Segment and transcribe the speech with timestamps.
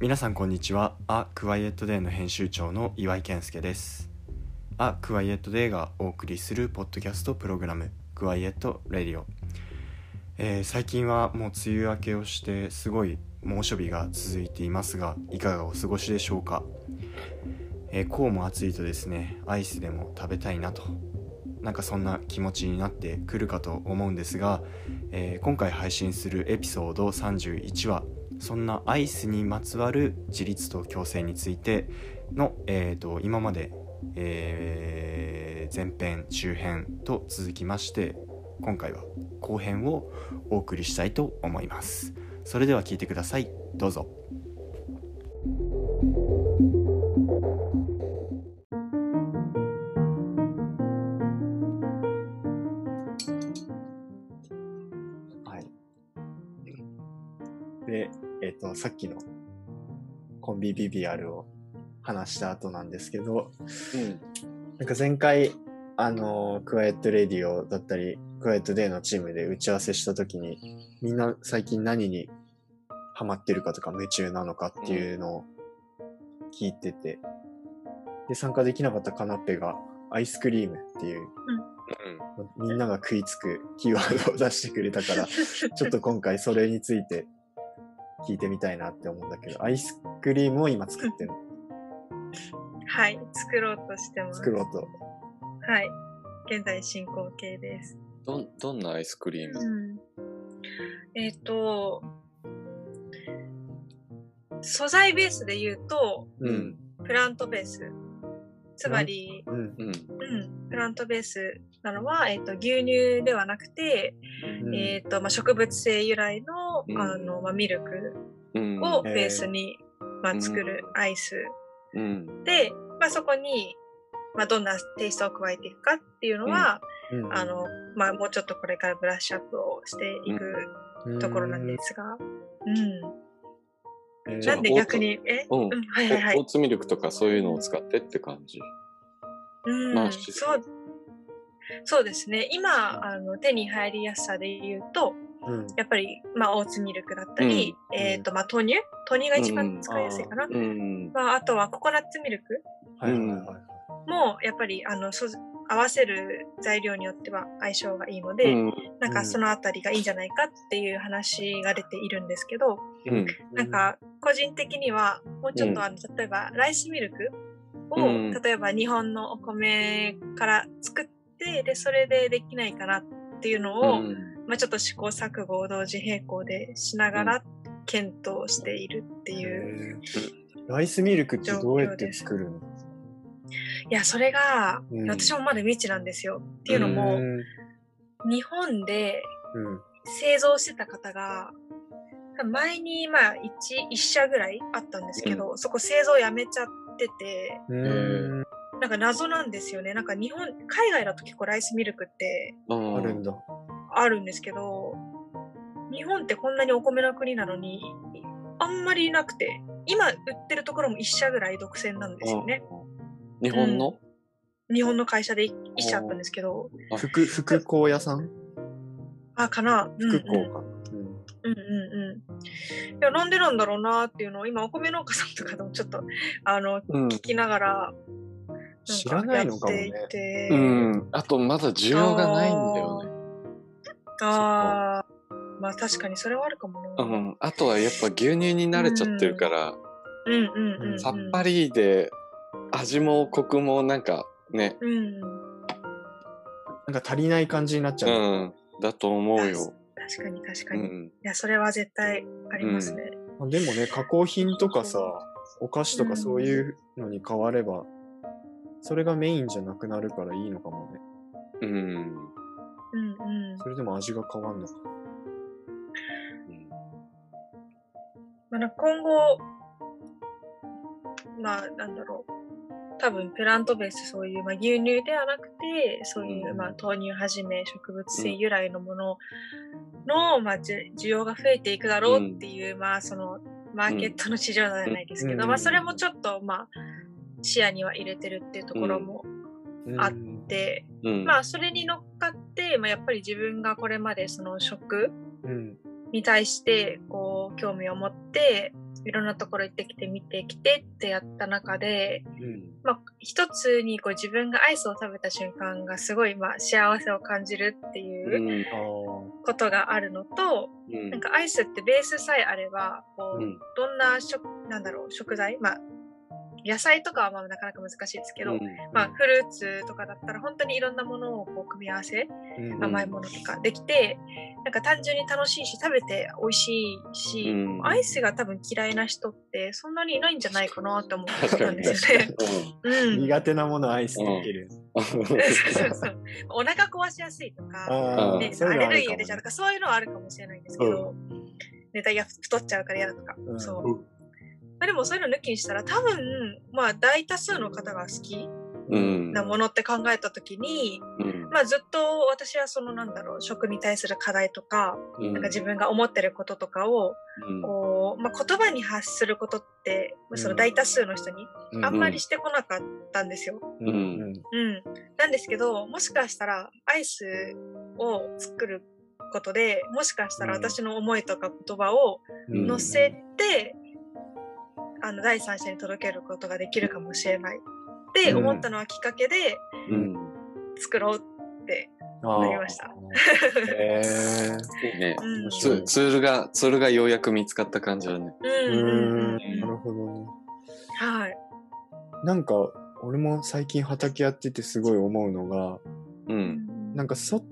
[0.00, 0.96] 皆さんこんにちは。
[1.08, 4.08] A Quiet Day の編集長の岩井健介です。
[4.78, 9.24] A Quiet Day がお送りするポッドキャストプログラム Quiet Radio、
[10.38, 16.62] えー最近はもう梅雨明けをしてすごい猛暑日が続いていますがいかがお過ごしでしょうか、
[17.90, 20.82] えーこうも暑いとですねアイスでも食べたいなと
[21.60, 24.62] なんかそんな気持ちになってくるかと思うんですが、
[25.12, 28.02] えー今回配信するエピソード31話
[28.40, 31.88] そんなアイスにまつわる自立と共生について
[32.32, 33.70] の、えー、と今まで、
[34.16, 38.16] えー前編中編と続きまして
[38.60, 39.04] 今回は
[39.40, 40.10] 後編を
[40.50, 42.12] お送りしたいと思います。
[42.44, 43.48] それでは聞いてください。
[43.74, 44.08] どうぞ。
[55.44, 55.66] はい。
[57.86, 58.10] で
[58.42, 59.16] えっ、とさっきの
[60.40, 61.46] コンビビビアルを
[62.02, 63.52] 話した後なんですけど
[63.94, 64.20] うん。
[64.78, 65.52] なんか前回、
[65.98, 70.58] あの、クワイエットレディオだったり、クワイエットデーのチームで打ち合わせしたときに、
[71.02, 72.30] みんな最近何に
[73.14, 75.44] ハマってるかとか夢中なのかっていうのを
[76.58, 77.18] 聞いてて、
[78.30, 79.76] で、参加できなかったカナッペが
[80.10, 81.28] アイスクリームっていう、
[82.56, 87.26] みんなが食いつくキーワードを出してくれたから、 ちょっと今回それについて
[88.28, 91.36] 聞いてみたいなって思うんだけど、アイスクリームを今作ってるの？
[92.86, 94.38] はい、作ろうとしてます。
[94.38, 94.88] 作ろうと。
[95.66, 95.88] はい。
[96.52, 97.96] 現在進行形です。
[98.26, 99.60] どん、どんなアイスクリーム？
[99.60, 100.00] うん。
[101.14, 102.02] えっ、と、
[104.60, 106.76] 素材ベースで言うと、うん。
[107.04, 107.92] プラントベース。
[108.76, 109.54] つまり、うん。
[109.54, 109.88] うん。
[109.88, 109.94] うん、
[110.68, 114.14] プラントベースなのは、えっ、と、牛乳ではなくて、
[114.64, 116.46] うんえっ、と、まあ、植物性由来の、
[116.88, 118.14] うんあの、まあ、ミルク
[118.54, 118.82] うん。
[118.82, 119.78] をベースに、
[120.22, 121.36] まあ、作るアイス
[121.94, 122.44] うん。
[122.44, 123.74] で、まあ、そこに、
[124.34, 126.80] まあ、どんなテイストを加えていくかっていうのは、
[127.12, 127.66] うんあの、
[127.96, 132.16] まあ、もうちょっとこれからブラッシュアップをしていくところなんですが、
[134.26, 134.40] うん。
[134.40, 135.46] なんで逆に、え？
[135.50, 136.36] うんうん、はいはいはい。
[136.38, 138.60] オーツミルクとかそういうのを使ってって感じ。
[139.64, 140.62] うん、まあそう、
[141.84, 142.48] そうですね。
[142.52, 145.29] 今、あの、手に入りやすさで言うと、うん、
[145.76, 148.74] やっぱり、まあ、オーツミルクだったり、うんえっ、と、まあ、豆乳？
[149.08, 150.46] 豆乳が一番使いやすいかな。
[150.50, 151.10] うん。
[151.12, 152.62] まあ、あとはココナッツミルク
[152.98, 154.10] はいはいはい。
[154.10, 155.26] も、やっぱり、あの、そ
[155.68, 158.74] 合わせる材料によっては相性がいいので、うん。
[158.98, 163.26] なんかそのあたりがいいんじゃないかっていう話が出ているんですけど、うん。
[163.52, 167.30] なんか個人的にはもうちょっとあの、例えばライスミルク
[167.90, 171.08] を、うん例えば日本のお米から作っ
[171.38, 173.04] て、で、それでできないかなっ
[173.40, 174.02] ていうのを、
[174.50, 177.44] まあちょっと試行錯誤を同時並行でしながら
[177.86, 180.00] 検討しているっていう。
[180.68, 182.58] ライスミルクってどうやって作るの？
[182.58, 186.42] いや、それが、うん私もまだ未知なんですよ。
[186.60, 187.42] っていうのも、うん
[188.28, 189.22] 日本で
[189.54, 191.52] うん製造してた方が、
[192.44, 196.66] 前にまあ一一社ぐらいあったんですけど、そこ製造やめちゃっ
[196.98, 198.44] てて、うん
[198.80, 199.92] なんか謎なんですよね。
[199.94, 202.96] なんか日本、海外だと結構ライスミルクってうん。
[202.96, 203.32] あるんだ。
[203.94, 204.96] あるんですけど、
[205.92, 207.80] 日本ってこんなにお米の国なのに、
[208.58, 212.62] あんまりなくて、今売ってるところも一社ぐらい独占なんですよね。
[213.42, 213.94] 日本の？
[214.72, 218.28] 日本の会社で一一社あったんですけど、福、福香屋さん？
[219.34, 220.64] あ、かなうんうん福香か。
[220.92, 221.06] うん
[221.42, 222.36] うんうんうん。
[222.98, 226.04] いや、なんでなんだろうなっていうのを、今、お米農家さんとかでもちょっと、
[226.44, 227.08] あの、うん。
[227.08, 227.94] 聞きながら、
[228.84, 229.92] 知らないのかもね
[230.50, 231.08] うん。
[231.12, 233.09] あと、まだ需要がないんだよね。
[234.26, 235.06] ああ、
[235.60, 237.04] まあ確かにそれはあるかもな。
[237.04, 237.36] うんうん。
[237.40, 239.74] あとはやっぱ牛乳に慣れちゃってるから、
[240.26, 241.00] うんうんうん。
[241.00, 242.10] さっぱりで、
[242.72, 245.20] 味もコクもなんかね、うん。
[245.20, 248.10] なんか足りない感じになっちゃう。
[248.10, 248.54] うん。
[248.80, 249.72] だと思うよ。
[249.96, 250.82] 確かに確かに。
[250.82, 251.12] いうん。
[251.22, 253.10] や、それは絶対ありますね。
[253.38, 255.00] まあでもね、加工品とかさ、
[255.60, 257.84] お菓子とかそういうのに変われば、
[258.80, 261.00] それがメインじゃなくなるからいいのかもね。
[261.62, 262.29] うん。
[262.92, 263.58] うんうん。
[263.58, 264.74] それでも味が変わんのか。
[268.50, 269.38] まあ、なんか今後、
[271.40, 272.32] まあ、なんだろう。
[272.98, 279.18] 多分、プラントベース、そういう、まあ、牛乳ではなくて、そういう、うんまあ、豆乳はじめ、植物性由来のもの
[280.06, 283.38] の、まあ、じゅ需要が増えていくだろうっていう、まあ、その、
[283.72, 285.48] マーケットの市場じゃないですけど、うん。
[285.48, 286.68] まあ、それもちょっと、まあ、
[287.42, 289.24] 視野には入れてるっていうところも
[289.98, 291.24] あっうんて、うん。
[291.24, 295.10] まあ、それに乗っかって、まあ、やっぱり自分がこれまでその食
[295.44, 295.76] うん。
[296.12, 298.72] に対して、こう、興味を持って、
[299.04, 302.62] いろんなところ行ってきて見てきてってやった中で、うん。
[302.82, 308.64] まあ、一つにこう自分がアイスを食べた瞬間がすごいまあ幸せを感じるっていう
[309.44, 311.10] ことがあるのと、うん。
[311.10, 313.58] なんかアイスってベースさえあればこう、うん。
[313.76, 315.80] どんな食なんだろう食材まあ
[316.64, 318.60] 野菜とかはまあなかなか難しいですけど、うん。
[318.92, 322.28] まあ、フルーツとかだったら本当にいろんなものをこう組み合わせ
[322.58, 322.84] うん。
[322.84, 324.18] 甘いものとかできて、
[324.64, 327.86] なんか単純に楽しいし食べて美味しいし、うん。
[327.86, 332.28] アイスが多分嫌いな人ってそんなにいないんじゃないかなって思ったんですよね。
[332.82, 334.68] うん、苦手なものアイスでいける。
[334.70, 336.18] そうそうそう。
[336.50, 341.14] お腹壊しやすいとか、あね、アレルギーが出ちゃうとかそういうのはあるかもしれないんですけど、
[341.92, 343.60] ネタが太っちゃうから嫌だとか、うん。
[343.60, 344.19] そう。
[344.80, 348.48] まあ、でもそういうの抜きにしたら多分まあ大多数の方が好き
[348.90, 349.32] うん。
[349.32, 351.48] なものって考えた時に、うん。
[351.50, 355.32] まあずっと私はそのなんだろう食に対する課題とか、うん。
[355.32, 357.14] なんか自分が思ってることとかを
[357.48, 357.62] うん。
[357.62, 362.80] こう、まあ、言葉に発することって、まあその大多数の人にうんあんまりしてこなかっ
[363.12, 363.60] たんですよ。
[363.80, 363.88] うん。
[363.88, 364.22] うん。
[364.22, 364.82] うん。
[365.16, 367.24] なんですけど、もしかしたらアイス
[367.98, 368.82] を作る
[369.32, 372.66] ことで、もしかしたら私の思いとか言葉をうん。
[372.66, 373.76] 乗せて、
[375.02, 377.60] あの、第三者に届けることができるかもしれないっ
[378.12, 379.58] て思ったのはきっかけで
[379.90, 380.16] うん
[380.76, 381.90] 作ろうって
[382.22, 382.90] なりました。
[383.76, 384.02] へ
[384.94, 385.16] いいね
[385.50, 388.34] ツツールが、ツールがようやく見つかった感じだね。
[388.42, 390.26] うんなるほどね。
[390.98, 391.38] はい。
[392.24, 392.54] なんか、
[393.02, 395.78] 俺も最近畑やっててすごい思うのが、
[396.28, 396.94] うん。
[396.94, 397.42] なんかそ、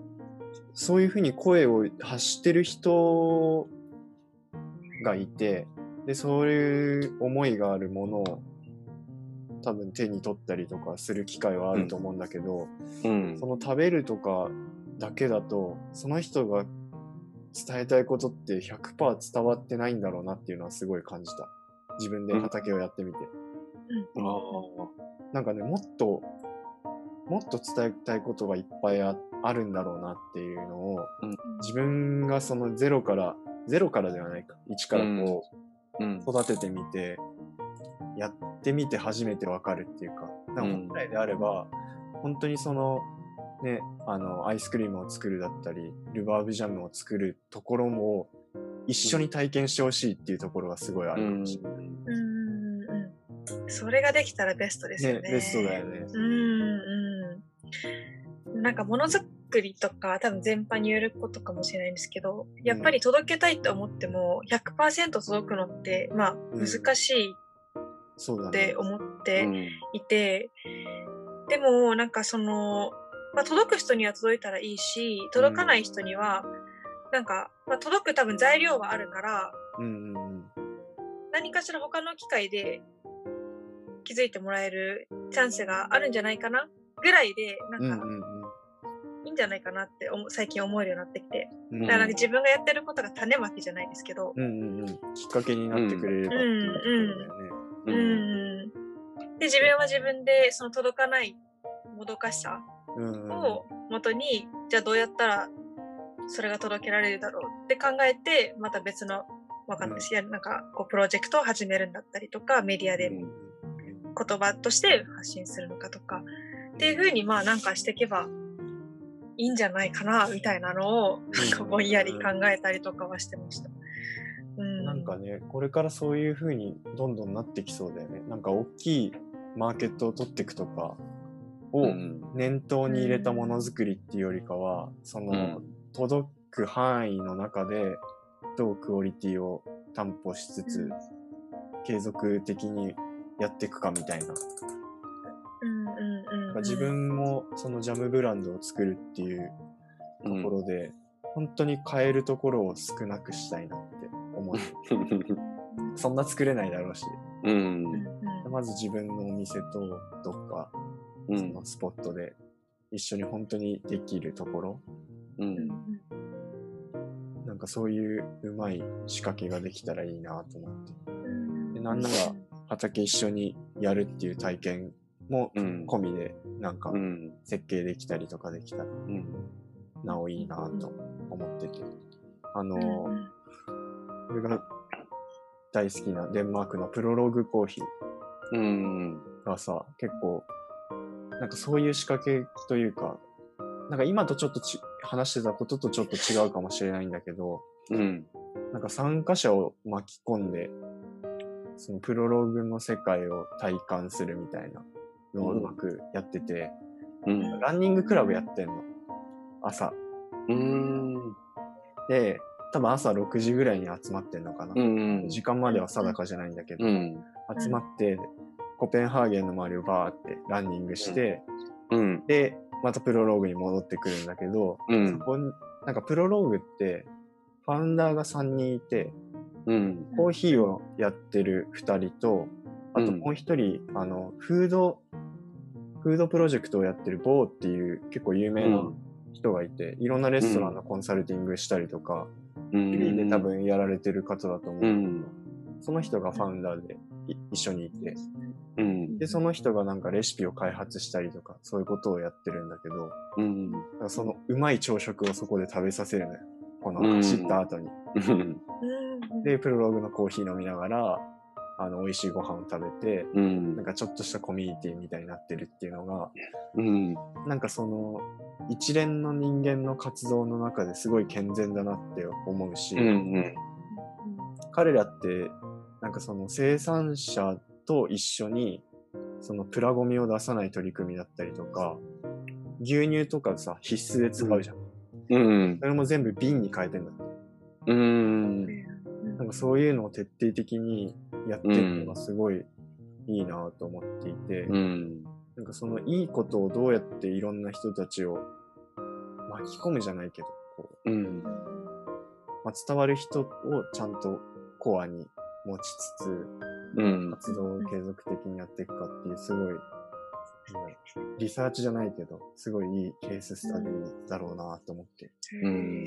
[0.74, 3.68] そういうふうに声を発してる人
[5.02, 5.66] がいて、
[6.06, 8.42] で、そういう思いがあるものを
[9.62, 12.68] 多分手に取ったりとかする機会はあると思うんだけど、
[13.04, 13.46] うんそ。
[13.46, 14.50] の食べるとか
[14.98, 16.64] だけだと、その人が
[17.54, 21.48] 伝えたいことって100%伝わってないんだろうなっていうのはすごい感じた。
[21.98, 23.18] 自分で畑をやってみて。
[23.18, 24.40] うんあ
[25.32, 26.22] なんかね、もっと、
[27.26, 31.06] もっと伝えたいことがいっぱいああるんだろうなっていうのを、
[31.60, 33.36] 自分がそのゼロから、
[33.66, 35.42] ゼロからではないか、一からこ。
[35.52, 35.67] う
[36.00, 37.18] 育ててみて、
[38.16, 40.22] やってみて初めてわかるっていうか、
[40.54, 41.66] か本来であれば、
[42.22, 43.00] 本当にその、
[43.62, 48.28] ね、あの、アイスクリームを作るだったり、ルバーブジャムを作るところも、
[48.86, 51.72] 一緒に体験してほしいっていうところがすごいあるかもしれない。
[51.72, 52.38] うんうんうん
[53.66, 55.20] それができたらベストですよね。
[55.20, 56.06] ね、ベストだよね。
[56.06, 57.42] うん
[58.54, 58.62] うん。
[58.62, 66.66] なんかものづくりとか多分全般に言えることかもしれないんですけど、やっぱり届けたいって思っても100%届くのって、まあうん。
[66.66, 67.34] 難しい
[68.16, 68.64] そうだね。
[68.64, 68.76] って。
[68.76, 69.54] 思ってうん。
[69.92, 70.50] いて、
[71.48, 72.92] でもなんかその、
[73.34, 76.44] まあ届く人には届いたらいいし、届かない人には、
[77.12, 80.44] なんか、まあ届く多分材料はあるから、うんうんうん。
[81.32, 82.82] 何かしら他の機会で
[84.04, 86.68] 気づいてもらえるチャンスがあるんじゃないかな
[87.02, 88.37] ぐらいで、なんか、うんうん
[89.24, 91.48] いいんじゃないかなって最近思えるようになってきて。
[91.72, 91.86] うん。
[91.86, 94.86] だから自分がやってることが種まきじゃないですけど、うんうんうん。
[94.86, 94.96] きっ
[95.30, 97.50] かけになってくれればっていうところだよね。
[97.86, 97.96] ううん
[98.66, 99.38] ん。
[99.38, 101.36] で、自分は自分でその届かない
[101.96, 102.60] もどかしさ
[102.96, 103.30] うんうん。
[103.30, 105.48] を元に、じゃあどうやったら
[106.28, 109.24] それが届けられるだろうって考えて、また別の、
[109.66, 113.48] わかんないし、やなんかこうプロジェクトを始めるんだったりとか、メディアでうん
[114.14, 116.22] 言葉として発信するのかとか、
[116.74, 118.26] っていうふうにまあなんかしていけば
[119.38, 123.70] いいんじゃないかな、みたいなのを、なんかぼんやり考えたりとかはしてました。
[124.58, 124.84] うん。
[124.84, 128.20] なんかね、これからそういう風にどんどんなってきそうだよね。
[128.28, 129.12] なんか大きい
[129.56, 130.96] マーケットを取っていくとか
[131.72, 137.96] をうん念頭に入れたものづくりっていうよりかは、その、届く範囲の中で
[138.56, 139.62] どうクオリティを
[139.94, 140.90] 担保しつつ、うん
[141.84, 142.94] 継続的に
[143.40, 144.34] やっていくかみたいな。
[146.58, 147.16] うんうんうんうん。
[147.16, 149.50] 自分もそのジャムブランドを作るっていう
[150.24, 150.92] ところで、
[151.34, 154.56] 本当に変えるところを少なくしたいなって思う。
[155.96, 157.04] そんな作れないだろうし。
[157.44, 158.18] うんうんうん
[158.50, 160.70] まず自分のお店とどっか
[161.28, 162.34] うんそのスポットで
[162.90, 164.80] 一緒に本当にできるところ、
[165.38, 165.68] うんうん
[167.46, 170.92] なんかそういううまい仕掛けができたらいいなと思って。
[171.06, 172.14] うんでなんなら
[172.68, 174.92] 畑一緒にやるっていう体験
[175.28, 177.32] もうん込みでなんかうん。
[177.44, 179.26] 設計できたりとかできたらうん。
[180.04, 180.92] なおいいなと
[181.30, 181.80] 思ってて。
[182.54, 182.78] あの、う
[183.10, 183.28] んうん。
[184.30, 184.62] 俺が
[185.72, 187.84] 大好きなデンマークのプロローグコーヒー。
[188.52, 189.20] うん。
[189.44, 190.42] がさ、結構、
[191.40, 193.18] なんかそういう仕掛けというか、
[193.90, 198.26] なんか今とちょっとち話してたこととちょっと違うかもしれないんだけど、うん。
[198.72, 200.70] なんか参加者を巻き込んで、
[201.76, 204.84] そのプロローグの世界を体感するみたいな
[205.34, 206.70] のをうまくやってて、
[207.26, 207.60] うん。
[207.60, 208.82] ランニングクラブやってんの。
[209.62, 209.92] 朝。
[210.48, 211.14] うーん。
[212.08, 212.38] で、
[212.72, 214.74] 多分朝6時ぐらいに集まってんのかな。
[214.76, 215.28] うん。
[215.28, 217.24] 時間までは定かじゃないんだけど、うん。
[217.58, 218.18] 集まって、
[218.78, 221.42] コペンハーゲンの周りをバーってランニングして、
[221.90, 222.26] うん。
[222.26, 225.52] で、またプロローグに戻ってくるんだけど、うんそこに、
[225.86, 227.06] なんかプロローグって、
[227.64, 229.12] ファウンダーが3人いて、
[229.66, 230.06] うん。
[230.16, 232.48] コーヒーをやってる2人と、
[232.98, 235.00] あとうんもう1人、あの、フード、
[236.00, 238.90] フードプロジェクトをやってるボーっていう結構有名な
[239.32, 242.26] 人がいて、いろんなレストランのコンサルティングしたりとか、
[242.72, 243.16] うん。
[243.16, 245.24] で多分やられてる方だと思ううん
[245.80, 246.96] その人がファウンダーで
[247.28, 248.14] い一緒にいて、
[248.78, 249.18] うん。
[249.18, 253.72] で、その人がなんかレシピを開発したりとか、そういうことをやってるんだけど、うん。
[253.72, 256.40] だからそのうまい朝食をそこで食べさせるのよ。
[256.82, 257.88] このうん走った後に。
[258.14, 258.40] うん。
[258.40, 261.20] うんで、プロローグのコーヒー飲みながら、
[261.80, 266.30] あの、美味しいご飯を食べて、うんなんかちょっとしたコミュニティみたいになってるっていうのが、
[266.74, 267.14] うん。
[267.46, 268.20] なんかその、
[268.68, 273.54] 一連の人間の活動の中ですごい健全だなって思うし、うん。
[274.72, 275.50] 彼らって、
[276.02, 277.56] なんかその生産者
[277.86, 278.82] と一緒に、
[279.40, 281.96] そのプラゴミを出さない取り組みだったりとか、
[282.80, 284.76] 牛乳とかさ、必須で使うじゃん。
[285.30, 285.78] うん。
[285.80, 287.92] それも全部瓶に変えてんだって。
[287.92, 288.66] うん。
[289.36, 291.14] なんかそういうのを徹底的に
[291.48, 292.64] やってるのがすごい
[293.26, 295.24] いいなと思っていて、うん。
[295.56, 298.38] なんかそのいいことをどうやっていろんな人たちを
[299.50, 301.42] 巻き込むじゃないけど、こううん。
[302.64, 303.46] まあ、伝わる人を
[303.92, 304.38] ちゃんと
[304.78, 305.26] コアに
[305.66, 305.82] 持ち
[306.18, 306.46] つつ、
[306.96, 307.30] うん。
[307.32, 309.74] 活動を継続的にやっていくかっていう、すごい、
[311.38, 315.30] リサーチじゃないけど、すごいいいケーススタディだろうなと思って、
[315.62, 316.04] うん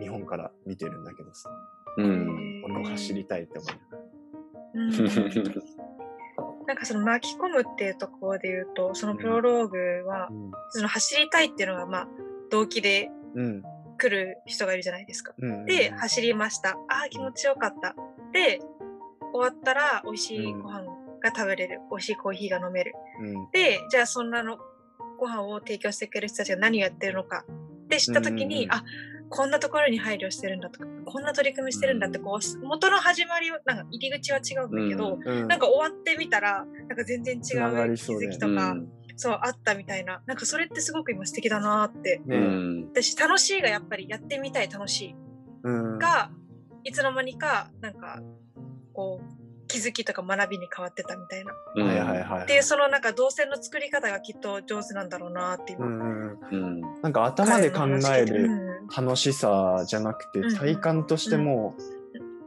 [0.00, 1.50] 日本から見てるんだけどさ、
[1.98, 2.62] うん。
[2.64, 4.03] 俺も走りたいって思う。
[4.74, 4.90] うん
[6.66, 10.30] なんかその巻き込むっていうところで言うと、そのプロローグは、
[10.70, 12.08] その走りたいっていうのがまあ
[12.50, 13.62] 動機でうん。
[13.96, 15.34] 来る人がいるじゃないですか。
[15.38, 15.66] うん。
[15.66, 16.70] で、走りました。
[16.88, 17.94] ああ、気持ちよかった。
[18.32, 18.60] で、
[19.32, 20.84] 終わったら美味しいご飯
[21.22, 21.80] が食べれる。
[21.90, 22.92] 美味しいコーヒーが飲める。
[23.20, 23.50] うん。
[23.52, 24.58] で、じゃあそんなの
[25.18, 27.44] ご飯を提供してくれる人たちが何をやってるのか
[27.84, 28.84] って知ったときに、うんあ、
[29.36, 35.48] こんなところに配慮してるんだとか、こんな取り組みしてるんだって、こう、元の始まりは、なんか入り口は違うんだけど、うん。
[35.48, 37.56] なんか終わってみたら、なんか全然違う気
[38.14, 38.76] づきとか、
[39.16, 40.22] そう、あったみたいな。
[40.26, 42.22] なんかそれってすごく今素敵だなって。
[42.24, 42.88] ねうん。
[42.92, 45.16] 私、楽しいがやっぱりやってみたい楽しい
[45.64, 45.98] うん。
[45.98, 46.30] が、
[46.84, 48.22] いつの間にか、なんか、
[48.92, 51.52] こう、気づきとか学びに変わってたみたいな。
[51.76, 51.86] うん。
[51.86, 52.46] はいはいはい。
[52.46, 55.86] で、そのなんか動線の作り方がきっと上手なんだろうなって今。
[55.86, 56.80] うんうん。
[57.02, 57.82] なんか頭で考
[58.14, 61.82] えうるん楽しさじゃなくてうん、体感としてもう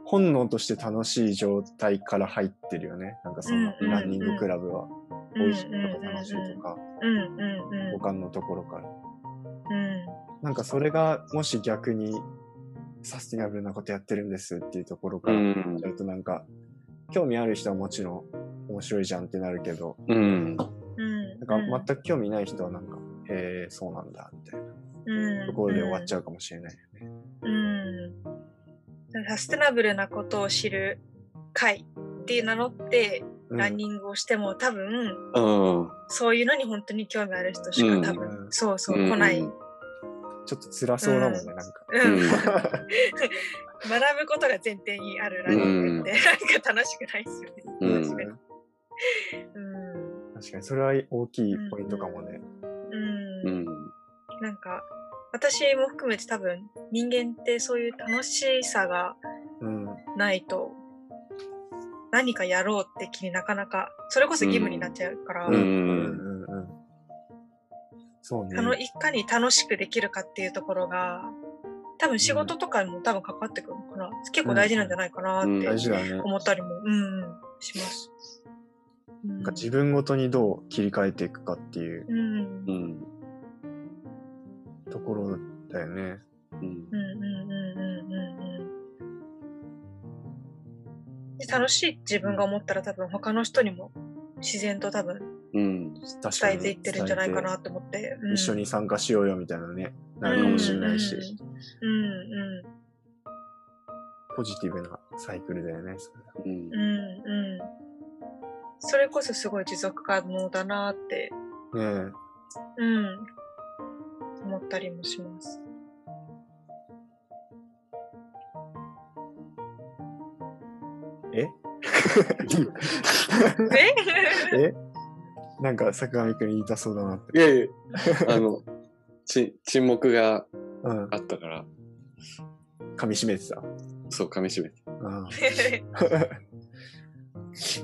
[0.04, 3.18] 本能として楽しい状態から入ってるよね。
[3.24, 4.84] なんかそのうんランニングクラブは。
[4.84, 4.98] うん
[5.34, 5.70] 美味しいと
[6.00, 8.88] か楽しいとか、うんうんうん五感のところから。
[9.70, 12.18] うんなんかそれがもし逆に
[13.02, 16.44] サスティナブルなことやってるんですっていうところからうんやるとなんか、
[17.12, 18.26] 興味ある人はもちろ
[18.68, 20.56] ん面白いじゃんってなるけど、うん。
[20.96, 22.98] うんなんか全く興味ない人はなんか、
[23.30, 24.60] へえ、そうなんだ、みたい
[25.40, 27.12] なところで終わっちゃうかもしれないよね。
[27.42, 27.48] う
[29.22, 29.24] ん。
[29.26, 30.98] サステナブルなことを知る
[31.52, 31.86] 会
[32.22, 35.40] っていう名乗って、うんランニングをしても多分、う
[35.84, 35.90] ん。
[36.08, 39.40] そういうのに本当に興味ある人しか多分、うんそうそう、うん来ない。
[39.40, 39.52] うん
[40.44, 41.84] ちょっと辛そうだもんね、なんか。
[41.92, 42.20] うんうん
[43.86, 46.18] 学ぶことが前提にあるランニングって、な
[46.58, 47.62] んか楽しくないですよね。
[47.80, 48.30] うん確かに。
[49.54, 49.60] う
[50.30, 50.34] ん。
[50.34, 52.40] 確かに、それは大きいポイントかもね。
[52.90, 53.48] うん。
[53.48, 53.64] うん。
[54.40, 54.82] なんか、
[55.32, 59.14] 私も含めて多分、人間ってそういう楽しさが
[59.60, 59.88] うん。
[60.16, 60.72] ないと、
[62.10, 66.68] 何かやろうって気になかなか、それこそ義務になっちゃうから、うんうんうん。
[68.22, 68.62] そうねあ。
[68.62, 71.22] の、いかに楽しくできるかっていうところが、
[71.98, 74.10] 多分仕事とかにも多分関わってくるのかな。
[74.32, 75.68] 結構大事なんじゃないかなうんって。
[76.22, 78.10] 思ったりも、うん、うん、します。
[78.12, 78.28] うん
[79.24, 83.04] なんか自分ごとにどう切り替えていくかっていううん、うん、
[84.84, 84.90] うん。
[84.90, 85.36] ところ
[85.68, 86.18] だよね。
[86.52, 86.58] うん。
[86.58, 88.54] うん、うん、うん、う
[91.34, 91.38] ん。
[91.38, 93.90] で楽しい自分が思ったら多分他の人にも
[94.36, 95.20] 自然と多分。
[95.52, 95.90] 伝
[96.52, 98.18] えていってるんじゃないかなと思って。
[98.22, 101.14] うん一緒に参加しようよみたいなね、なるかもしれないし、
[101.80, 102.62] うん、うん、
[104.36, 106.32] ポジティブなサイクルだよね、それは。
[106.44, 106.80] うんうん、
[107.24, 107.60] うん。
[108.80, 111.30] それこそすごい持続可能だなって、
[111.74, 111.80] ね
[112.78, 113.26] うん、
[114.44, 115.60] 思ったりもします。
[121.32, 121.42] え。
[123.72, 124.56] え？
[124.56, 124.62] え？
[124.74, 124.74] え？
[125.60, 127.38] なんか坂上くん言いたそうだなって。
[127.38, 127.66] いやいや、
[128.28, 128.62] あの、
[129.28, 130.46] ち、沈黙が
[130.82, 131.08] うん。
[131.12, 131.64] あったから、
[132.96, 133.62] 噛み締めてた？
[134.10, 134.82] そう、噛み締めて。
[134.86, 135.24] うん。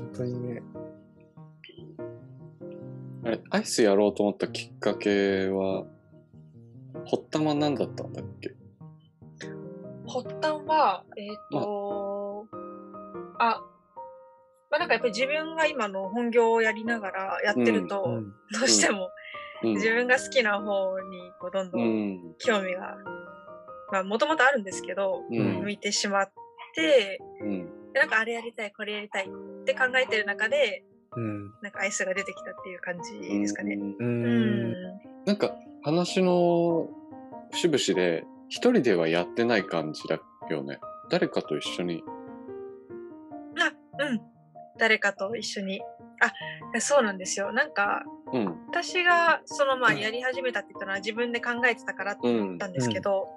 [0.01, 0.63] 本当にね。
[3.25, 5.87] あれ、アイスやろうと思ったきっかけは、
[7.07, 8.55] 発端は何だったんだっけ？
[10.07, 12.47] 発端は、えっ、と、
[13.39, 13.61] あ、
[14.71, 18.31] まあなんかやっぱり自分が今の本業をやりながらやってると、うん。
[18.53, 19.11] どうしてもうん。
[19.73, 22.35] 自分が好きな方にこうどんどうんん。
[22.39, 22.97] 興味が、
[23.91, 26.33] まあもともとあるんですけど、うん向いてしまっ
[26.75, 27.93] て、うん。
[27.93, 30.85] でなんかあれやりたい、これやりたいって考えてる中で、
[31.17, 31.53] うん。
[31.63, 33.75] なんかアイスが出てきたっていう感じですかね。
[33.77, 34.73] うん。
[35.25, 36.89] なんか、話の
[37.53, 40.19] 節々で、一人ではやってない感じだ
[40.51, 40.79] よね。
[41.11, 42.03] 誰かと一緒に。
[43.59, 43.73] あ、
[44.05, 44.21] うん。
[44.79, 45.81] 誰かと一緒に。
[46.21, 46.33] あ、
[46.81, 47.53] そうなんですよ。
[47.53, 48.47] なんか、うん。
[48.69, 53.29] 私がそのまあやり始めたって言ったのは自分で考えてたからって言ったんですけど、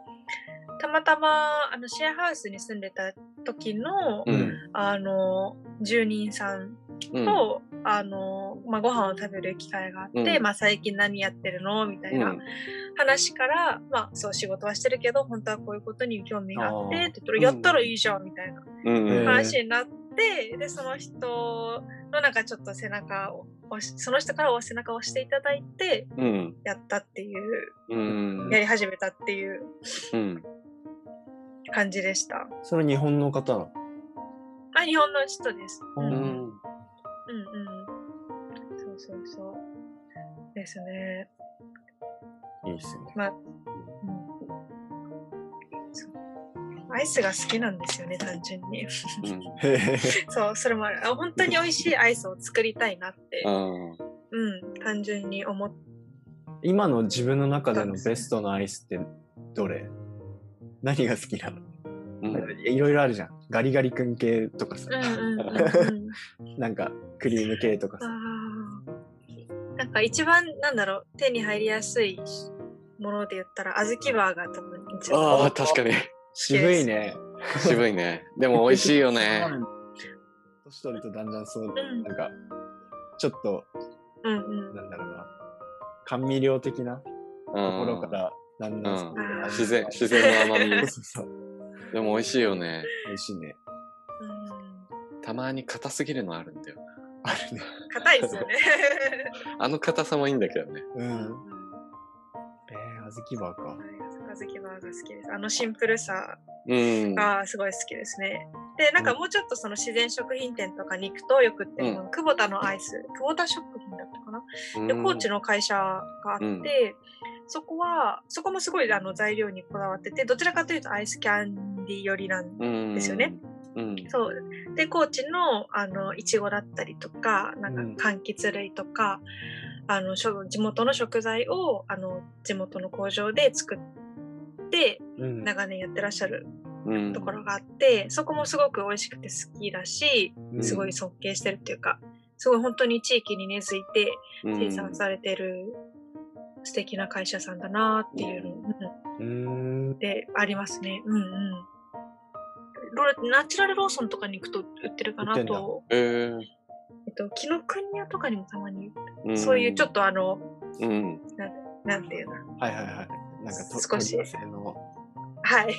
[0.80, 3.14] たまたまあのシェアハウスに住んでた
[3.46, 4.54] 時の、うん。
[4.74, 6.78] あの住人さん
[7.14, 7.26] うん。
[7.26, 11.86] と、あの、まあ、ご飯を食べる機会があって、うんまあ最近何やってるの？
[11.86, 12.40] みたいうなん
[12.98, 18.64] 話から、まあそう仕事はしてるけど本当はこういうことに興味があってって言ったら、やったらいいじゃんみたいな
[19.32, 26.56] 話になって、でその人のなんかちょっと背中を押しその人から背中を押していただいてうん。
[26.64, 28.50] やったっていううん。
[28.52, 29.62] やり始めたっていう
[30.14, 30.44] うん。
[31.74, 32.48] 感じでした。
[32.64, 33.70] それ日本の方
[34.76, 35.82] あ、日本の人です。
[35.98, 36.46] ううんん、うん、うん。
[36.46, 36.58] うん。
[38.78, 39.56] そうそうそう。
[40.56, 41.30] ですね。
[42.66, 43.14] いいっすね。
[43.16, 43.34] まあ、
[46.92, 48.88] アイスが好きなんですよね、単純に。
[50.30, 51.06] そう、それもある。
[51.06, 53.92] あ本当に美味しいアイスを作りたいなって、うん。
[53.92, 55.72] うん、単純に思っ
[56.64, 59.00] 今の自分の中でのベストのアイスって
[59.54, 59.90] どれ？
[60.82, 61.62] 何が好きなの？
[62.24, 62.60] うん。
[62.68, 63.30] いろいろあるじゃん。
[63.50, 65.48] ガリガリ君系とかさ、うんうんうん
[66.48, 66.58] うん。
[66.60, 68.08] なんかクリーム系とかあさ。
[68.08, 72.20] ーなんか一番、なんだろう、手に入りやすい
[73.00, 75.22] もので言ったら、小豆バーが多分一番。
[75.22, 75.92] ああ、確かに。
[76.40, 77.16] 渋いね。
[77.60, 78.24] 渋いね。
[78.38, 79.44] でも美味しいよね。
[80.66, 82.30] 年取るとだんだんそう、んなんか、
[83.18, 83.66] ちょっと、
[84.24, 84.76] うんうん。
[84.76, 85.26] なんだろうな、
[86.06, 87.04] 甘味料的なうと
[87.54, 88.12] ころかん。
[88.12, 90.70] ら、だんだんうん自然、自然の甘み。
[90.88, 91.28] そうそう。
[91.92, 92.84] でも美味しいよね。
[93.08, 93.58] 美味しいね。
[94.22, 97.32] うんたまに硬すぎるのあるんだよな。
[97.32, 97.62] あるね。
[97.94, 98.48] 硬いですよね。
[99.60, 100.84] あの硬さもいいんだけどね。
[100.96, 101.04] うん。
[101.04, 103.78] えうんー、小豆バーか。
[104.44, 105.32] はい小豆バーが好きです。
[105.32, 107.16] あのシンプルさうん。
[107.16, 108.48] がすごい好きですね。
[108.78, 114.88] で、なんかもうちょっとその自然食品店とかに行くとよくって、うんあの久保田のアイス、久保田食品だったかな？
[114.88, 116.02] で、うん高知の会社が
[116.34, 116.62] あって、うん
[117.50, 122.94] そこは、そこもすごいあの材料にこだわってて、どちらかというとアイスキャンディ寄りなんうん。
[122.94, 123.36] ですよね。
[123.78, 123.96] うん。
[124.10, 124.36] そう。
[124.76, 129.22] で、高知の、あの、いちごだったりとか、なんか、柑橘類とか、
[129.88, 133.80] あの、しょ地元の食材を、あの、地元の工場で作っ
[134.70, 135.44] て、うん。
[135.44, 136.48] 長年やってらっしゃる
[136.86, 137.14] うん。
[137.14, 142.00] ところがあって、そこもすごく美味しくて好きだし、うんすごい尊敬してるっていうか、
[142.38, 144.12] すごい本当に地域に根付いて
[144.44, 145.74] うん生産されてる
[146.64, 148.52] 素敵な会社さんだなっていうの、
[149.20, 150.00] うーん。
[150.00, 151.02] でありますね。
[151.06, 151.52] うんうん。
[152.94, 156.40] ロナチュラルローソンとかに行くと売ってるかなと、えー
[157.08, 158.92] えっと、紀ノ国屋とかにもたまに、
[159.26, 160.40] うんそういうちょっとあの、
[160.80, 161.20] うん。
[161.86, 163.08] なんていうの、はいはいはい。
[163.48, 164.18] なんかと、少し。
[164.18, 164.24] は
[165.70, 165.76] い。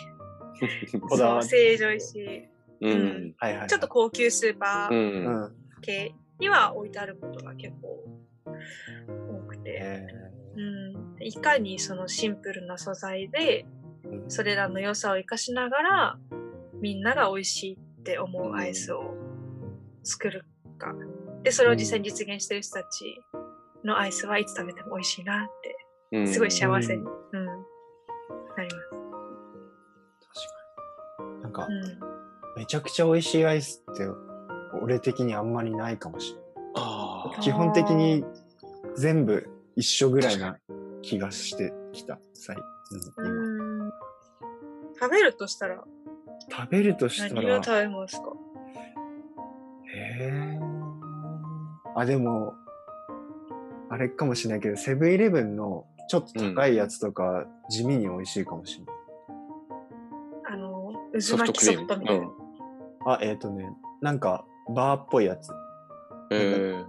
[1.08, 2.48] こだわそう、成城石
[2.80, 2.98] ううん。
[3.28, 3.34] ん。
[3.38, 3.68] はいはい。
[3.68, 4.94] ちょっと高級スーパう。
[4.94, 5.50] ー。
[5.80, 8.04] 系には置いてあることが結構
[9.30, 10.06] 多くて、え
[10.56, 13.64] うん、いかにそのシンプルな素材で
[14.26, 16.18] それらの良さを生かしながら
[16.80, 19.14] みんなが美味しいって思うアイスを
[20.02, 20.44] 作る
[20.78, 20.94] か。
[21.42, 23.20] でそれを実際に実現してる人たち
[23.84, 26.26] のアイスはいつ食べても美味しいなって。
[26.26, 26.96] すごい幸せ。
[26.96, 27.47] に、うん
[31.58, 31.68] か
[32.56, 34.06] めちゃくちゃ美味しいアイスって、
[34.82, 36.38] 俺的にあんまりないかもしれ
[36.74, 37.40] あない。
[37.40, 38.24] 基本的に
[38.96, 40.56] 全部一緒ぐらいな
[41.02, 42.62] 気がしてきた、最うん
[43.26, 43.92] 今うん
[45.00, 45.84] 食べるとしたら？
[46.50, 48.32] 食べるとしたら何を、食べますか？
[49.94, 50.58] へえ。
[51.94, 52.54] あ、でも、
[53.90, 58.94] あれかもしれないけど、セブンイレブンのちょっと高いやつとか、地味に美味しいかもしれない。
[61.20, 61.86] 渦ソフト巻きソクリーム。
[61.86, 62.26] フトみたいな、
[63.06, 65.50] あ、えっ、とね、なんか、バーっぽいやつ。
[66.30, 66.84] え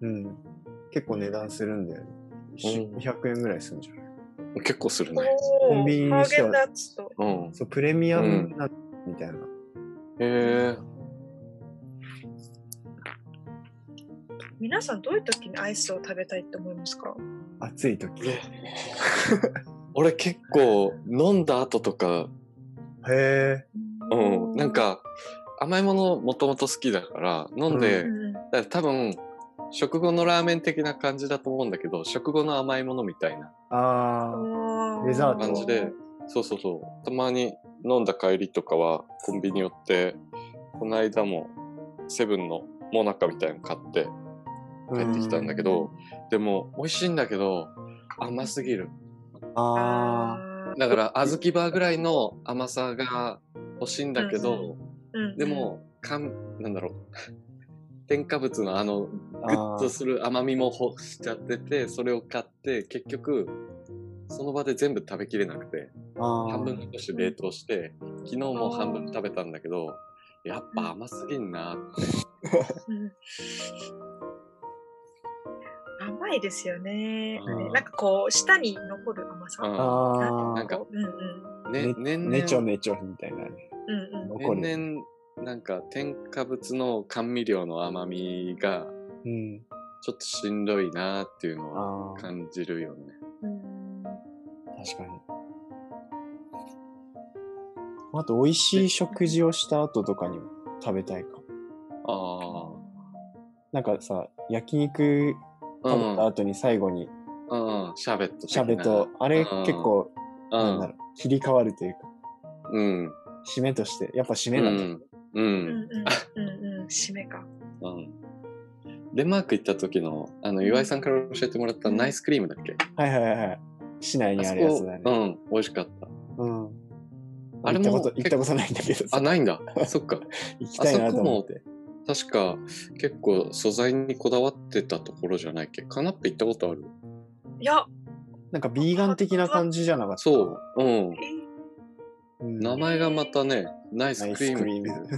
[0.00, 0.36] うん。
[0.90, 2.08] 結構値段するんだよね。
[2.52, 4.04] うん100円ぐらいするんじゃない？
[4.56, 5.22] ー、結構するね。
[5.68, 6.50] コンビニにしては。
[7.18, 7.52] うん。
[7.52, 8.68] そう、プレミアムな、
[9.06, 9.34] みたいな。
[10.20, 10.76] え
[14.60, 17.14] 皆さんどういう時にアイスを食べたいって思いますか？
[17.60, 18.28] 暑い時。
[18.28, 18.38] へ
[19.94, 22.28] 俺結構飲んだ後とか、
[23.10, 23.66] え。
[24.10, 24.16] う
[24.52, 25.00] ん、なん、か
[25.60, 28.32] 甘いものもともと好きだから飲んで、うん。
[28.32, 29.16] だから多分
[29.70, 34.34] 食後のラーメン的な感じだと思うんだけど食後の甘いものみたいなあ
[35.02, 35.06] あ。
[35.06, 35.38] デザート。
[35.40, 35.90] 感じで
[36.26, 37.04] そうそうそう。
[37.04, 40.16] たまに飲んだ帰りとかはコンビニ寄って
[40.78, 41.48] この間も
[42.08, 42.62] セブンの
[42.92, 44.08] モナカみたいなの買って
[44.94, 45.90] 帰ってきたんだけど、
[46.30, 47.68] でも美味しいんだけど
[48.18, 48.90] 甘すぎる。
[49.54, 50.53] ああ。
[50.78, 53.38] だから小豆バーぐらいの甘さが
[53.80, 54.76] 欲しいんだけど、
[55.12, 56.92] うんで、もかんなんだろう。
[58.06, 59.08] 添加物のあのグ
[59.40, 63.48] ッとする甘みも欲しちゃっててそれを買って結局
[64.28, 67.94] その場で全部食べきれなくて半分残して冷凍して
[68.26, 69.96] 昨日も半分食べたんだけど
[70.44, 72.02] やっぱ甘すぎんなって。
[72.88, 73.12] うん
[76.24, 77.38] 甘いですよね。
[77.72, 79.62] なんかこう、舌に残る甘さ。
[79.62, 80.54] ああ。
[80.54, 81.04] なんかうん
[81.66, 81.72] うん。
[81.72, 83.50] ね年ねちょ々ねちょみたいなね。
[83.88, 84.60] うんうん。
[84.60, 85.04] 年々
[85.44, 88.86] なんか添加物の甘味料の甘みが
[89.24, 89.60] うん。
[90.02, 92.20] ちょっとしんどいなっていうのはああ。
[92.20, 93.04] 感じるよね。
[93.42, 94.02] うん
[94.84, 95.20] 確かに。
[98.16, 101.44] あと、美味しい食事をした後とかにも食べたいかも。
[102.06, 102.84] あ
[103.72, 105.53] なんかさ、焼肉あ。
[105.84, 107.08] 食べた後に最後に
[107.50, 108.48] うん、シャーベット。
[108.48, 110.10] シャベと、あれうん結構、
[110.50, 111.98] なんだろう、切り替わるというか、
[112.72, 113.12] うん。
[113.46, 114.82] 締めとして、やっぱ締めなんだ。
[114.82, 114.90] うん。
[114.92, 115.00] う
[115.34, 115.88] うんん。
[116.36, 116.86] うんうん。
[116.86, 117.44] 締めか。
[117.82, 118.10] うん。
[119.12, 122.76] デンマーク行った時の、あの、岩井さんから教えてもらったナイスクリームだっけ？
[122.96, 123.60] はいはいはいはい。
[124.00, 125.02] 市内にあるやつだね。
[125.04, 126.08] うん、美味しかった。
[126.38, 126.70] うん。
[127.62, 129.60] あれも行ったこと、結構行ったことないんだけどさあ、ないんだ。
[129.86, 130.18] そっか。
[130.58, 131.62] 行きたいなと思って。
[132.06, 132.58] 確か、
[132.98, 135.82] 結構素材にこだわってたところじゃないっけ？
[135.82, 136.84] カナッペ行ったことある？
[137.60, 137.86] いや、
[138.52, 140.18] なんかビーガン的な感じじゃなかった？
[140.18, 140.82] そう。
[140.82, 140.86] うん。
[140.86, 141.16] え
[142.40, 142.58] うん。
[142.58, 144.82] 名前がまたね、ナイナイスクリームリー。
[144.82, 145.08] ム。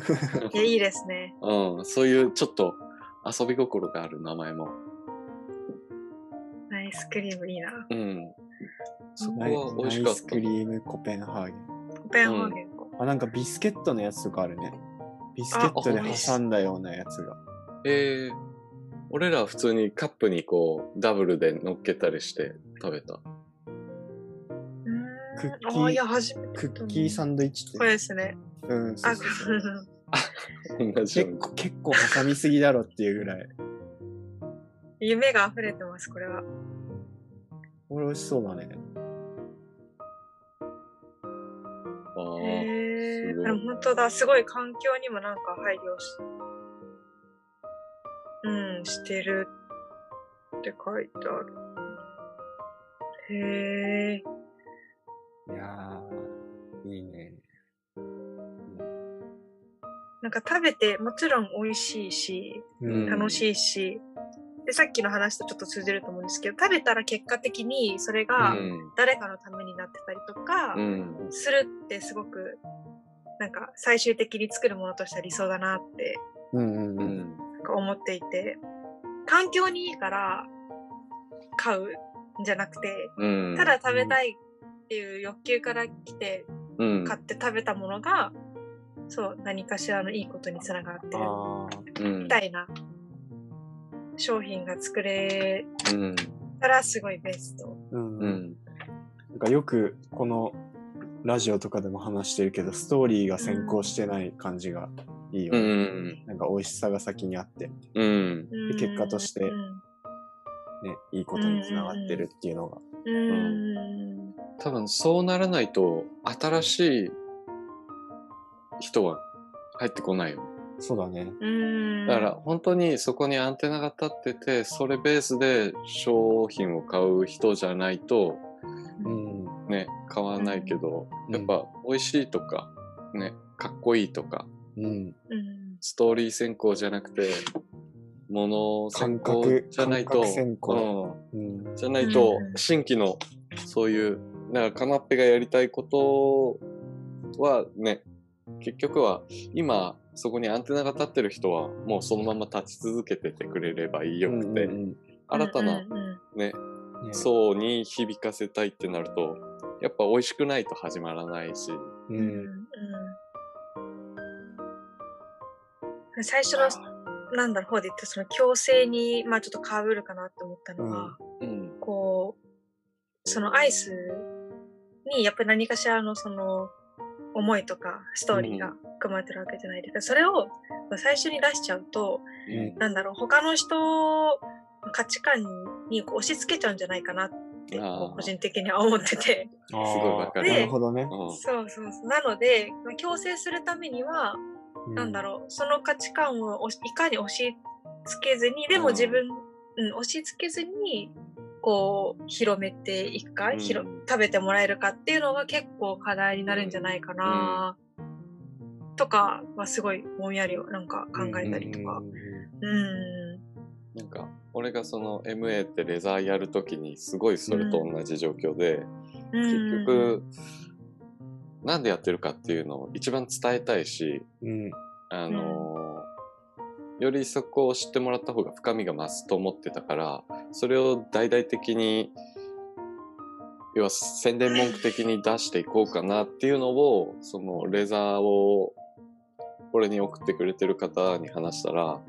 [0.53, 1.35] いや、いいですね。
[1.43, 1.85] うん。
[1.85, 2.75] そういうちょっと
[3.25, 4.69] 遊び心がある名前も。
[6.71, 7.87] ナイスクリームいいな。
[7.91, 8.33] うん。
[9.17, 10.41] そこナイは美味しかったナイスク。
[10.41, 11.55] リームコペンハーゲン。
[12.03, 12.85] コペンハーゲンか。
[13.01, 14.73] あ、なんかビスケットのやつとかあるね。
[15.37, 17.37] ビスケットで挟んだようなやつが。
[17.85, 18.35] えー、
[19.11, 23.15] 俺らは普通にカップにこうダブルで乗っけたりして食べた。
[23.15, 25.07] うーん
[25.39, 26.59] クッキーあ、いや、初めて。
[26.59, 27.79] クッキーサンドイッチって。
[27.79, 28.37] これですね。
[28.69, 29.87] うん、そうあ、そうそう
[30.93, 31.37] 同じように。
[31.37, 33.49] 結構、結構挟みすぎだろっていうぐらい。
[35.01, 36.43] 夢が溢れてます、これは。
[37.89, 38.69] これ美味しそうだね。
[42.17, 43.33] あーへえ。
[43.33, 46.19] すごいでも本当だ、すごい環境にもなんか配慮し、
[48.45, 49.49] うん、してる
[50.59, 51.55] って書いてある。
[53.29, 54.23] へえ。
[55.49, 57.35] いやー、いいね。
[60.23, 64.01] なんか食べてもちろん美味しいし、うん楽しいし、
[64.67, 71.27] で、さっきの話とちょっと通じると思うんですけど、食べたら結果的にそれがうん誰かのためになってたりとか、うん。
[71.31, 72.59] するってすごく、
[73.39, 76.17] なんか最終的に作るものとしては理想だなって
[76.53, 77.01] うんうんうん。
[77.01, 77.19] うん。
[77.19, 78.57] なんか思っていて、
[79.27, 80.47] 環境にいいから
[81.57, 83.57] 買うんじゃなくて、うん。
[83.57, 86.47] ただ食べたいっていう欲求から来て
[86.79, 87.05] うん。
[87.05, 88.33] 買って食べたものが、
[89.09, 91.17] そう、何かしらのいいことにつながって
[92.03, 92.67] るみたいな
[94.17, 96.17] 商品が作れうん。
[96.61, 97.77] たらすごいベスト。
[97.93, 98.19] ー、うん。
[98.19, 98.31] ううん。
[98.31, 98.57] ん。
[99.31, 100.53] なんかよくこの
[101.27, 104.89] ラジオとかでも話してるけど、ストーリーが先行してない感じが
[105.33, 105.85] いいようね。
[105.85, 106.27] ん。
[106.27, 108.49] なんか美味しさが先にあって、うん。
[108.51, 109.83] うん結果としてうん
[110.83, 112.79] ね、いいことにつながってるっていうのが。
[113.07, 117.11] うん多分そうならないと新しい
[118.81, 119.21] 人は
[119.79, 120.43] 入ってこないよね。
[120.79, 121.33] そうだね。
[121.41, 128.46] うんだから本当にそこにアンテナが立ってて、それベースで商品を買う人じゃないとうん。
[129.69, 131.35] ね、買わないけど、うん。
[131.35, 132.71] やっぱ美味しいとか、
[133.15, 134.85] ね、かっこいいとか、うん。
[134.85, 135.15] うん
[135.79, 137.29] ストーリー先行じゃなくて、
[138.31, 141.69] もの先行感覚じゃないと、うん。
[141.69, 141.77] うん。
[141.77, 143.19] じゃないとうん、新規の、
[143.67, 144.19] そういう、
[144.53, 146.59] だから、カナッペがやりたいこと
[147.41, 148.03] はね、
[148.61, 149.23] 結局は
[149.55, 154.97] 今そこにアンテナが立ってる人はもうそのまま立ち続けててくれればいいよくて、うんうん
[155.29, 156.39] 新たなうんうんうん。
[156.39, 156.53] ね、
[157.03, 157.13] うんね。
[157.13, 159.37] 層に響かせたいってなると
[159.81, 162.19] やっぱ美味しくないと始まらないし、ううん。
[162.19, 162.23] ん
[166.17, 166.25] うん。
[166.25, 166.69] 最初の
[167.33, 171.73] なんだろう方で言ったその強制にまあちょっとかぶるかなって思ったのは、うん。
[171.81, 173.93] こうそのアイス
[175.15, 176.71] にやっぱり何かしらのその
[177.35, 180.49] 思いとかストーリーが含まれてるわけじゃないですか、それを
[180.97, 182.75] 最初に出しちゃうとうん。
[182.79, 184.39] なんだろう他の人の
[184.93, 185.45] 価値観
[185.91, 187.31] にこう押し付けちゃうんじゃないかなっ
[187.67, 187.99] てあー。
[187.99, 189.49] こう個人的には思ってて。
[189.69, 190.49] すごすごいわかる。
[190.49, 191.03] なるほどね。
[191.03, 191.09] うん。
[191.09, 192.07] そうそうそう。
[192.09, 194.37] なのでまあ強制するためには
[194.95, 197.57] なんだろう、その価値観をいかに押し
[198.07, 199.29] 付けずに、でも自分、
[199.77, 201.11] うん、押し付けずに、
[201.61, 203.61] こう、広めていくか、うん。
[203.61, 207.77] 食べてもらえるかっていうのが結構課題になるんじゃないかな、
[208.97, 211.99] とかはすごいぼんやりなんか考えたりとか。
[211.99, 213.26] うん。
[213.97, 218.85] なんか俺がその MA ってレザーやるときにすごいそれと同じ状況で、
[219.33, 220.23] 結局
[221.65, 224.71] なんでやってるかっていうのを一番伝えたいし、うん。
[225.09, 225.77] あのー
[226.99, 232.11] よりそこを知ってもらった方が深みが増すと思ってたから、それを大々的に、
[233.75, 238.73] 要は宣伝文句的に出していこうかなっていうのを、そのレザーを
[239.75, 242.01] 俺に送ってくれてる方に話したら、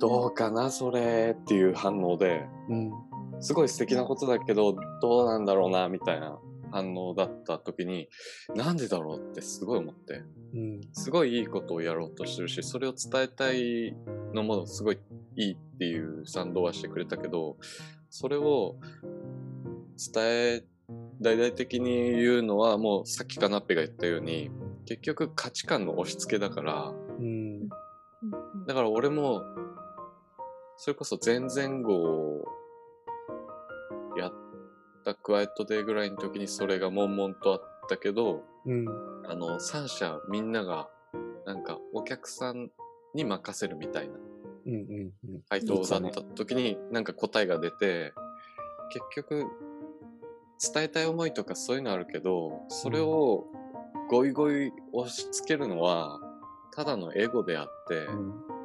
[0.00, 2.92] どうかなそれっていう反応で、うん。
[3.40, 6.38] すごい素敵なことだけど、どうなんだろうなみたいな
[6.72, 8.08] 反応だった時に、
[8.54, 10.22] なんでだろうってすごい思って。
[10.54, 10.80] うん。
[10.92, 13.96] すごいいいことをやろうとしてるし、それを伝えたい
[14.34, 14.98] のもすごい
[15.36, 17.56] いいっていう賛同はしてくれたけど、
[18.10, 18.76] それを
[20.12, 20.64] 伝え、
[21.20, 24.50] 大々的に言うのはもうさっきかなっぺが言ったように、
[24.86, 27.68] 結局価値観の押し付けだから、うん。
[28.66, 29.42] だから俺も、
[30.80, 32.44] それこそ前々後を
[34.16, 34.32] やっ
[35.04, 38.86] たクワイエットデーぐらいの時にそれが悶々とあったけど、うん。
[39.28, 40.88] あの、三社みんなが、
[41.44, 42.70] なんかお客さん
[43.12, 44.14] に任せるみたいな。
[44.66, 45.42] うんうんうん。
[45.48, 48.12] 回答だった時になんか答えが出て、
[48.92, 49.46] 結局、
[50.72, 53.46] 伝えたい思いとかそういうのあるけど、それを
[54.08, 56.20] ゴイゴイ押し付けるのは、
[56.72, 58.57] ただのエゴであって、うん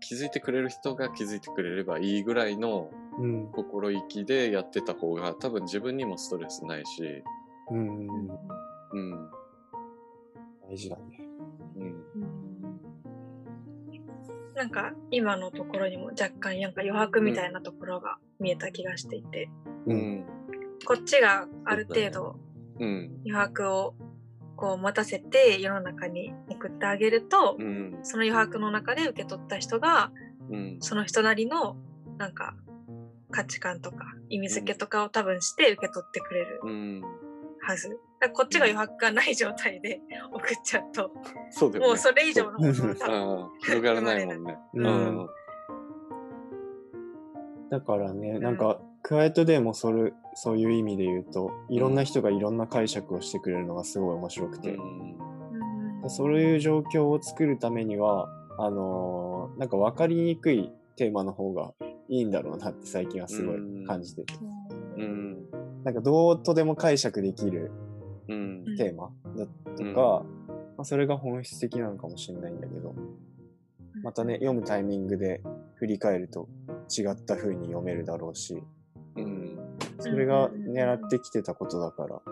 [0.00, 3.46] 気づいてくれる人が気づいてくれればいいぐらいのうん。
[3.52, 7.22] 心意気でやってた方が多分自分にもストレスないし、
[7.70, 8.30] うんうん
[8.92, 9.30] うん、
[10.68, 11.02] 大事だね。
[11.76, 12.04] うん、
[14.54, 19.50] なんか今のところにも若干なんか余白みたいなところが見えた気がしていて、
[19.86, 19.96] ううん。
[20.20, 20.24] ん、
[20.86, 22.36] こっちがある程度
[22.80, 23.94] うん、余白を
[24.60, 30.12] こう持たせて世の中に送ってあげると、うん、その余白の中で受け取った人が
[30.50, 31.76] うん、その人なりの
[32.18, 32.54] なんか
[33.30, 37.02] 価値観とか意味付けとかを多分して受け取ってくれるうん。
[37.62, 37.98] はず。
[38.34, 40.00] こっちが余白がない状態で
[40.32, 41.10] 送っちゃうと、
[41.50, 41.78] そうね。
[41.78, 44.58] もうそれ以上のものは多分ああ広がらないもんね。
[44.74, 44.90] うんう
[45.24, 45.28] ん。
[47.70, 56.08] だからね、なんか、クワイエットデーもそれそういう意味で言うと、いろんな人がいろんな解釈をしてくれるのがすごい面白くて、うん。
[56.08, 61.72] そういう状況を作るためには、あのーなんか分かりにくいテーマの方が
[62.08, 64.34] いいんだろうなって最近はすごい感じてて、
[64.98, 65.44] うん。
[65.82, 67.72] なんかどうとでも解釈できる
[68.28, 68.76] うん。
[68.78, 69.92] テーマだとか、うん。
[69.92, 70.22] ま
[70.78, 72.94] あ、それが本質的なのかもしれないんだけど、
[74.04, 75.42] またね、読むタイミングで
[75.74, 76.48] 振り返ると
[76.96, 78.79] 違った風に読めるだろうし、うん。
[80.00, 82.08] それが狙ってきてたことだから。
[82.08, 82.22] だか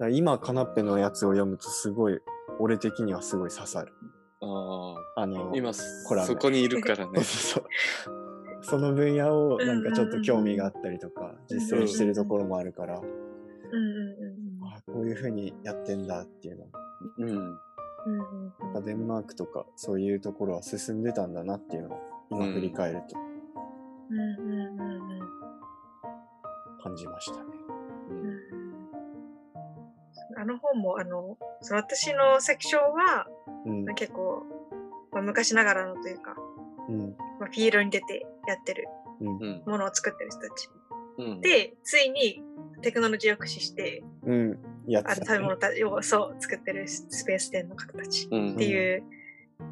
[0.00, 2.20] ら今、カナッペのやつを読むとすごい、
[2.58, 3.92] 俺的にはすごい刺さる。
[4.40, 5.22] ああ。
[5.22, 7.24] あの、今、そこにいるからねそう。
[7.24, 7.68] そうそう。
[8.60, 16.66] その分野をなんかちょっと興味があったりとか、実践してるところもあるから、うんうんうんあこういう風にやってんだっていうの。
[17.18, 17.28] うん。
[17.28, 21.98] うんうんうんやっぱデンマークとかそういうところは進んでたんだなっていうのを
[22.30, 23.16] 今振り返ると
[24.10, 25.37] うんうんうんうん
[26.82, 27.58] 感じましたね。
[30.36, 33.26] あの本も、あの、その私のセクションは、
[33.66, 33.94] うん。
[33.94, 34.44] 結構、
[35.12, 36.36] まあ、昔ながらのというか、
[36.88, 36.98] うん。
[37.40, 38.88] まあ、フィールドに出てやってる
[39.20, 39.28] うん。
[39.28, 39.62] うん。
[39.66, 40.68] ものを作ってる人たち。
[41.18, 41.40] うん。
[41.40, 42.42] で、ついに
[42.82, 44.58] テクノロジーを駆使して、うん。
[44.86, 49.02] やあつだねの食べ物たをそう作ってるスペース店の方たちうんっていう、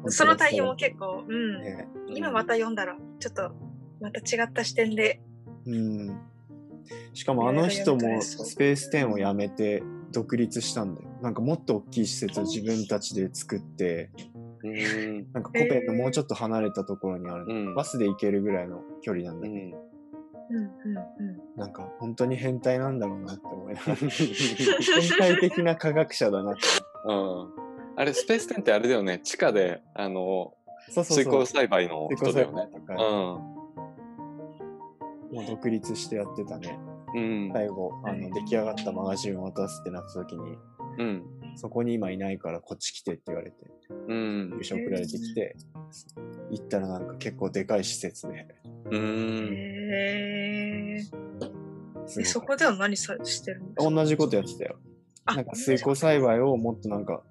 [0.07, 3.51] その対応も結構、うん、ね今また読んだら、ちょっと
[3.99, 5.19] また違った視点で
[5.65, 6.19] うん。
[7.13, 11.09] しかもあの人もスペース10を辞めて独立したんだよ。
[11.21, 14.09] なんかもっと大きい施設を自分たちで作って、
[14.63, 15.31] うん。
[15.33, 19.59] なんかコペンのもうちょっと離れたところにあるの、うんバスで行けるぐらいの距離なんだけど、
[20.49, 20.57] うん。
[20.57, 26.61] うんうんなんか本当に変態なんだろうなって思いながら、 変態的な科学者だなって。
[27.05, 27.67] うん。
[27.95, 29.19] あれ、スペーステンってあれだよね。
[29.23, 30.53] 地下で、あの、
[30.89, 31.17] そうそうそう。
[31.17, 32.67] 水耕栽培の人だよね。
[32.71, 33.56] とか、う
[35.37, 36.79] もう独立してやってたね。
[37.15, 37.17] ん。
[37.17, 37.51] うん。
[37.53, 40.57] 最後、あの、出来上がったマガジンを渡すってなった時に、
[40.97, 41.23] うん。
[41.55, 43.55] そこに今いないからこっち来てって言われて、
[43.89, 44.57] うん優。
[44.57, 45.55] 勝送られてきて、
[46.51, 48.47] 行ったらなんか結構でかい施設で、
[48.91, 49.49] ううん。
[49.51, 49.53] ん。
[49.53, 52.23] へえ。
[52.23, 53.91] そこでは何さしてるんですか？
[53.91, 54.77] 同じことやってたよ。
[55.25, 57.21] あなんか水耕栽培をもっとなんか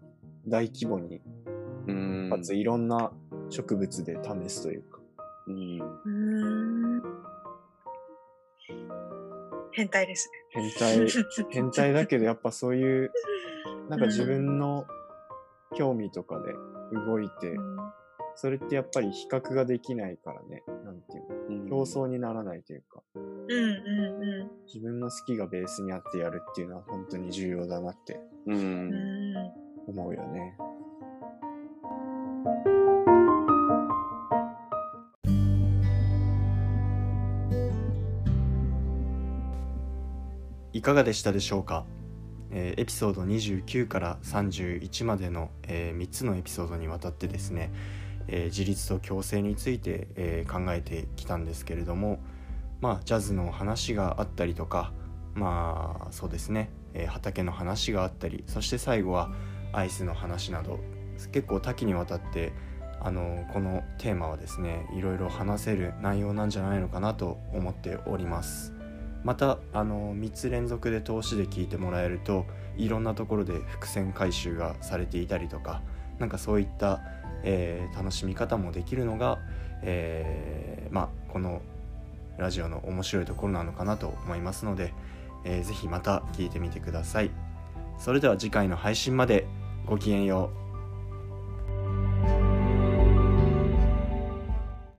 [0.47, 1.23] 大規模に、
[1.87, 2.31] うん。
[2.31, 3.11] かついろんな
[3.49, 4.96] 植物で試すというか。
[9.77, 11.07] 変態です変態、ね。
[11.51, 13.13] 変態だけどやっぱそういう、
[13.91, 14.87] なんか自分の
[15.75, 16.55] 興味とかで
[16.93, 17.57] 動いて、
[18.37, 28.51] それってやっぱり比較ができないからね、なんていうの、競争にならないというか、うんうんう自分の好きがベースにあってやるっていうのは本当に重要だなってう。
[28.51, 28.55] ん。
[28.55, 29.53] うんん。
[29.89, 30.57] 思うよね。
[40.77, 41.87] いかがでしたでしょうか、
[42.51, 47.73] えーエピソード29から31までの、え3つのエピソードにわたってですね、
[48.29, 52.19] えー自立と共生について、え考えてきたんですけれども
[52.83, 54.93] まあジャズの話があったりとか
[55.35, 59.33] まあそうですね、え畑の話があったりそして最後は
[59.73, 60.79] アイスの話など
[61.33, 62.53] 結構多岐にわたって
[63.01, 68.76] あのこのテーマはですねいろいろ話せる内容なんじゃないのかなと思っております。
[69.27, 75.83] またあの3つ連続で通しで聞いてもらえるといろんなところで伏線回収がされていたりとか
[76.21, 77.01] なんかそういった、
[77.43, 79.41] えー楽しみ方もできるのが、
[79.83, 81.61] えーまあこの
[82.39, 84.95] ラジオの面白いところなのかなと思いますので、
[85.45, 87.31] えーぜひまた聞いてみてください。
[87.99, 89.47] それでは次回の配信まで
[89.87, 90.66] ごきげんよう。